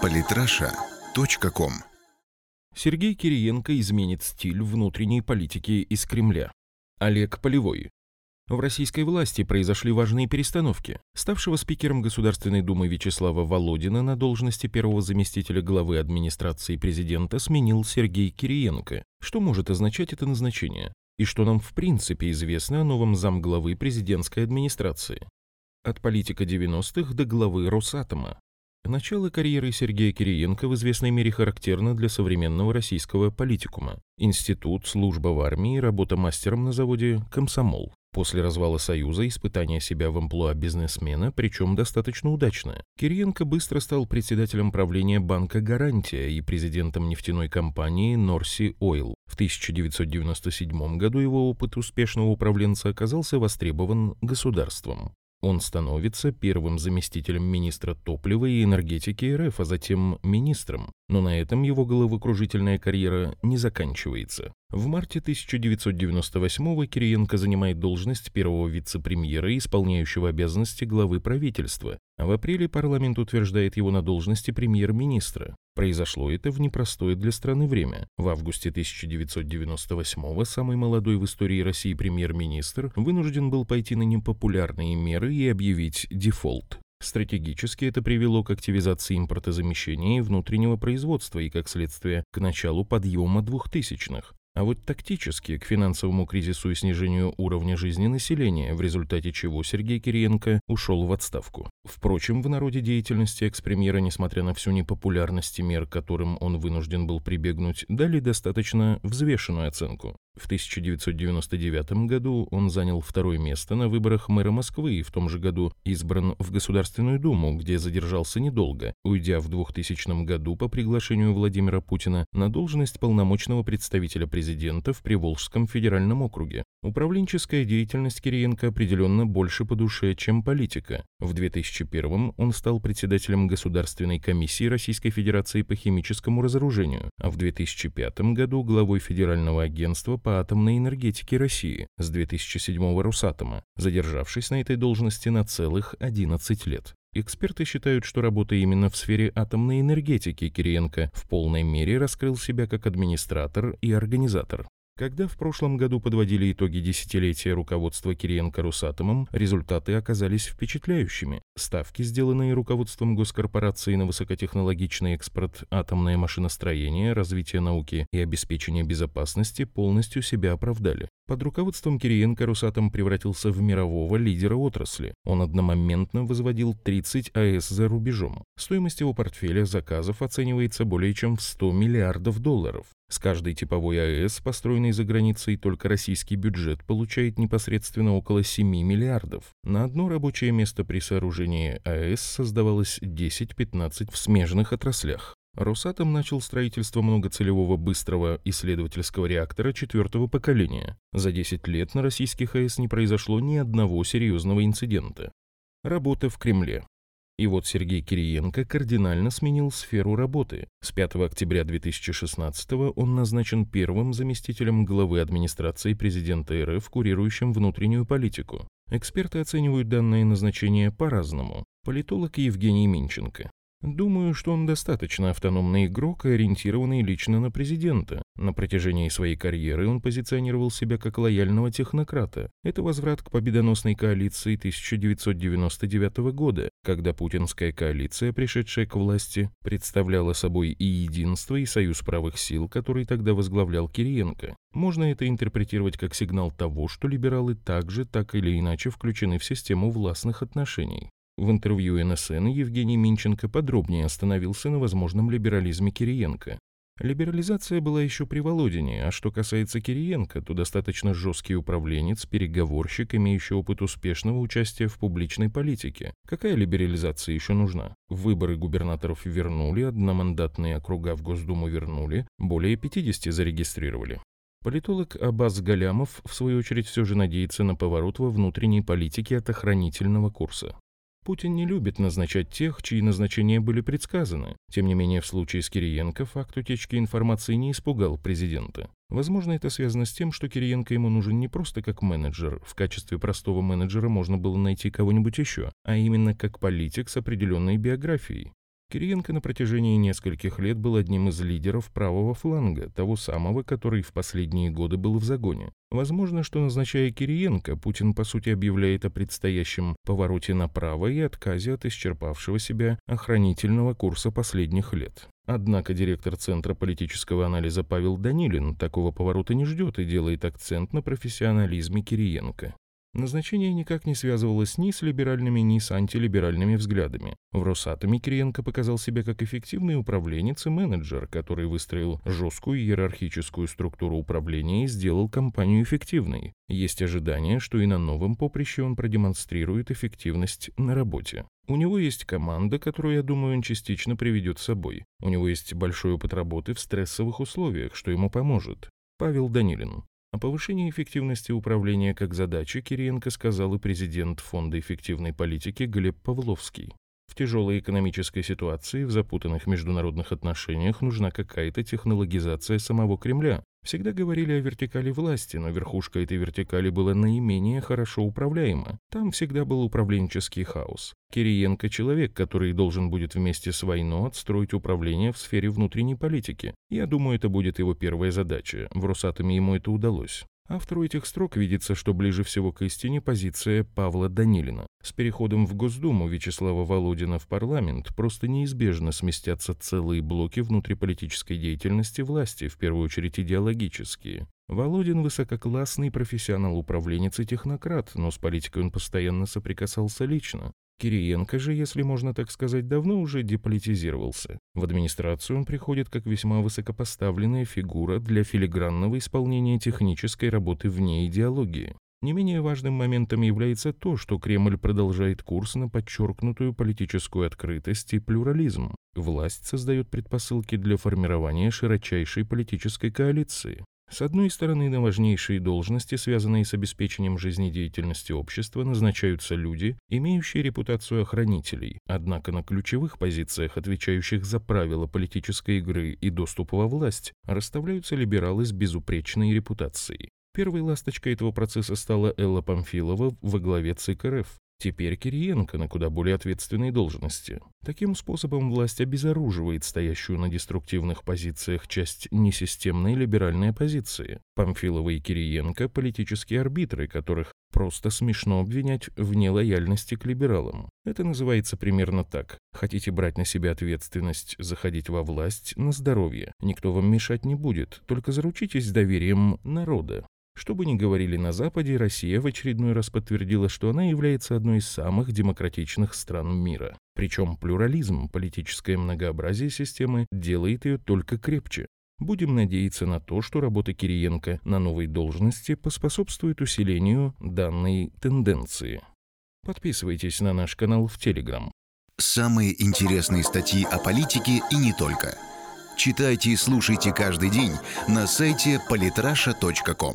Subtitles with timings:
[0.00, 1.72] Политраша.ком
[2.74, 6.50] Сергей Кириенко изменит стиль внутренней политики из Кремля.
[6.98, 7.90] Олег Полевой.
[8.48, 11.00] В российской власти произошли важные перестановки.
[11.14, 18.30] Ставшего спикером Государственной Думы Вячеслава Володина на должности первого заместителя главы администрации президента сменил Сергей
[18.30, 19.04] Кириенко.
[19.20, 20.92] Что может означать это назначение?
[21.18, 25.28] И что нам в принципе известно о новом замглавы президентской администрации?
[25.84, 28.38] От политика 90-х до главы Росатома.
[28.84, 34.00] Начало карьеры Сергея Кириенко в известной мере характерно для современного российского политикума.
[34.18, 37.94] Институт, служба в армии, работа мастером на заводе «Комсомол».
[38.12, 42.82] После развала Союза испытание себя в амплуа бизнесмена, причем достаточно удачное.
[42.98, 49.14] Кириенко быстро стал председателем правления банка «Гарантия» и президентом нефтяной компании «Норси Ойл».
[49.26, 55.14] В 1997 году его опыт успешного управленца оказался востребован государством.
[55.42, 60.92] Он становится первым заместителем министра топлива и энергетики РФ, а затем министром.
[61.08, 64.52] Но на этом его головокружительная карьера не заканчивается.
[64.72, 72.70] В марте 1998-го Кириенко занимает должность первого вице-премьера, исполняющего обязанности главы правительства, а в апреле
[72.70, 75.54] парламент утверждает его на должности премьер-министра.
[75.74, 78.08] Произошло это в непростое для страны время.
[78.16, 85.34] В августе 1998-го самый молодой в истории России премьер-министр вынужден был пойти на непопулярные меры
[85.34, 86.78] и объявить дефолт.
[87.02, 93.42] Стратегически это привело к активизации импортозамещения и внутреннего производства и, как следствие, к началу подъема
[93.42, 94.32] 2000-х.
[94.54, 99.98] А вот тактически к финансовому кризису и снижению уровня жизни населения, в результате чего Сергей
[99.98, 101.70] Кириенко ушел в отставку.
[101.84, 107.86] Впрочем, в народе деятельности экс-премьера, несмотря на всю непопулярность мер, которым он вынужден был прибегнуть,
[107.88, 110.16] дали достаточно взвешенную оценку.
[110.34, 115.38] В 1999 году он занял второе место на выборах мэра Москвы и в том же
[115.38, 121.82] году избран в Государственную Думу, где задержался недолго, уйдя в 2000 году по приглашению Владимира
[121.82, 124.41] Путина на должность полномочного представителя президента
[124.92, 126.64] в Приволжском федеральном округе.
[126.82, 131.04] Управленческая деятельность Кириенко определенно больше по душе, чем политика.
[131.20, 138.20] В 2001 он стал председателем Государственной комиссии Российской Федерации по химическому разоружению, а в 2005
[138.32, 145.28] году главой Федерального агентства по атомной энергетике России с 2007 Росатома, задержавшись на этой должности
[145.28, 146.94] на целых 11 лет.
[147.14, 152.66] Эксперты считают, что работая именно в сфере атомной энергетики Кириенко в полной мере раскрыл себя
[152.66, 154.66] как администратор и организатор.
[154.98, 161.40] Когда в прошлом году подводили итоги десятилетия руководства Кириенко Росатомом, результаты оказались впечатляющими.
[161.56, 170.20] Ставки, сделанные руководством госкорпорации на высокотехнологичный экспорт, атомное машиностроение, развитие науки и обеспечение безопасности, полностью
[170.20, 171.08] себя оправдали.
[171.26, 175.14] Под руководством Кириенко Росатом превратился в мирового лидера отрасли.
[175.24, 178.44] Он одномоментно возводил 30 АЭС за рубежом.
[178.58, 182.86] Стоимость его портфеля заказов оценивается более чем в 100 миллиардов долларов.
[183.12, 189.50] С каждой типовой АЭС, построенной за границей, только российский бюджет получает непосредственно около 7 миллиардов.
[189.64, 195.36] На одно рабочее место при сооружении АЭС создавалось 10-15 в смежных отраслях.
[195.54, 200.96] Росатом начал строительство многоцелевого быстрого исследовательского реактора четвертого поколения.
[201.12, 205.32] За 10 лет на российских АЭС не произошло ни одного серьезного инцидента.
[205.84, 206.86] Работа в Кремле.
[207.38, 210.68] И вот Сергей Кириенко кардинально сменил сферу работы.
[210.82, 218.68] С 5 октября 2016 он назначен первым заместителем главы администрации президента РФ, курирующим внутреннюю политику.
[218.90, 221.64] Эксперты оценивают данное назначение по-разному.
[221.84, 223.50] Политолог Евгений Минченко.
[223.82, 228.22] Думаю, что он достаточно автономный игрок и ориентированный лично на президента.
[228.36, 232.48] На протяжении своей карьеры он позиционировал себя как лояльного технократа.
[232.62, 240.70] Это возврат к победоносной коалиции 1999 года, когда путинская коалиция, пришедшая к власти, представляла собой
[240.70, 244.54] и единство, и союз правых сил, который тогда возглавлял Кириенко.
[244.72, 249.90] Можно это интерпретировать как сигнал того, что либералы также так или иначе включены в систему
[249.90, 251.10] властных отношений.
[251.38, 256.58] В интервью НСН Евгений Минченко подробнее остановился на возможном либерализме Кириенко.
[257.00, 263.54] Либерализация была еще при Володине, а что касается Кириенко, то достаточно жесткий управленец, переговорщик, имеющий
[263.54, 266.12] опыт успешного участия в публичной политике.
[266.28, 267.94] Какая либерализация еще нужна?
[268.10, 274.20] Выборы губернаторов вернули, одномандатные округа в Госдуму вернули, более 50 зарегистрировали.
[274.62, 279.48] Политолог Абаз Галямов, в свою очередь, все же надеется на поворот во внутренней политике от
[279.48, 280.76] охранительного курса.
[281.24, 284.56] Путин не любит назначать тех, чьи назначения были предсказаны.
[284.72, 288.90] Тем не менее, в случае с Кириенко факт утечки информации не испугал президента.
[289.08, 293.20] Возможно, это связано с тем, что Кириенко ему нужен не просто как менеджер, в качестве
[293.20, 298.52] простого менеджера можно было найти кого-нибудь еще, а именно как политик с определенной биографией.
[298.92, 304.12] Кириенко на протяжении нескольких лет был одним из лидеров правого фланга, того самого, который в
[304.12, 305.72] последние годы был в загоне.
[305.90, 311.86] Возможно, что назначая Кириенко, Путин по сути объявляет о предстоящем повороте направо и отказе от
[311.86, 315.26] исчерпавшего себя охранительного курса последних лет.
[315.46, 321.00] Однако директор Центра политического анализа Павел Данилин такого поворота не ждет и делает акцент на
[321.00, 322.74] профессионализме Кириенко.
[323.14, 327.36] Назначение никак не связывалось ни с либеральными, ни с антилиберальными взглядами.
[327.52, 334.16] В Росатоме Кириенко показал себя как эффективный управленец и менеджер, который выстроил жесткую иерархическую структуру
[334.16, 336.54] управления и сделал компанию эффективной.
[336.68, 341.44] Есть ожидание, что и на новом поприще он продемонстрирует эффективность на работе.
[341.68, 345.04] У него есть команда, которую, я думаю, он частично приведет с собой.
[345.20, 348.88] У него есть большой опыт работы в стрессовых условиях, что ему поможет.
[349.18, 350.04] Павел Данилин.
[350.32, 356.94] О повышении эффективности управления как задачи Кириенко сказал и президент Фонда эффективной политики Глеб Павловский.
[357.26, 363.62] В тяжелой экономической ситуации, в запутанных международных отношениях нужна какая-то технологизация самого Кремля.
[363.84, 368.98] Всегда говорили о вертикали власти, но верхушка этой вертикали была наименее хорошо управляема.
[369.10, 371.14] Там всегда был управленческий хаос.
[371.32, 376.74] Кириенко– человек, который должен будет вместе с войной отстроить управление в сфере внутренней политики.
[376.90, 378.88] Я думаю, это будет его первая задача.
[378.92, 380.44] В Росатоме ему это удалось.
[380.68, 384.86] Автору этих строк видится, что ближе всего к истине позиция Павла Данилина.
[385.02, 392.22] С переходом в Госдуму Вячеслава Володина в парламент просто неизбежно сместятся целые блоки внутриполитической деятельности
[392.22, 394.46] власти, в первую очередь идеологические.
[394.72, 400.72] Володин высококлассный профессионал-управленец и технократ, но с политикой он постоянно соприкасался лично.
[400.98, 404.58] Кириенко же, если можно так сказать, давно уже деполитизировался.
[404.74, 411.94] В администрацию он приходит как весьма высокопоставленная фигура для филигранного исполнения технической работы вне идеологии.
[412.22, 418.20] Не менее важным моментом является то, что Кремль продолжает курс на подчеркнутую политическую открытость и
[418.20, 418.94] плюрализм.
[419.14, 423.84] Власть создает предпосылки для формирования широчайшей политической коалиции.
[424.12, 431.22] С одной стороны, на важнейшие должности, связанные с обеспечением жизнедеятельности общества, назначаются люди, имеющие репутацию
[431.22, 438.14] охранителей, однако на ключевых позициях, отвечающих за правила политической игры и доступ во власть, расставляются
[438.14, 440.28] либералы с безупречной репутацией.
[440.52, 444.61] Первой ласточкой этого процесса стала Элла Памфилова во главе ЦК РФ.
[444.82, 447.60] Теперь Кириенко на куда более ответственной должности.
[447.86, 454.40] Таким способом власть обезоруживает стоящую на деструктивных позициях часть несистемной либеральной оппозиции.
[454.56, 460.90] Памфилова и Кириенко– политические арбитры, которых просто смешно обвинять в нелояльности к либералам.
[461.04, 462.58] Это называется примерно так.
[462.72, 466.50] Хотите брать на себя ответственность, заходить во власть на здоровье.
[466.60, 470.26] Никто вам мешать не будет, только заручитесь доверием народа.
[470.54, 474.78] Что бы ни говорили на Западе, Россия в очередной раз подтвердила, что она является одной
[474.78, 476.96] из самых демократичных стран мира.
[477.14, 481.86] Причем плюрализм, политическое многообразие системы делает ее только крепче.
[482.18, 489.02] Будем надеяться на то, что работа Кириенко на новой должности поспособствует усилению данной тенденции.
[489.64, 491.72] Подписывайтесь на наш канал в Телеграм.
[492.18, 495.36] Самые интересные статьи о политике и не только.
[495.96, 497.72] Читайте и слушайте каждый день
[498.08, 500.14] на сайте polytrasha.com.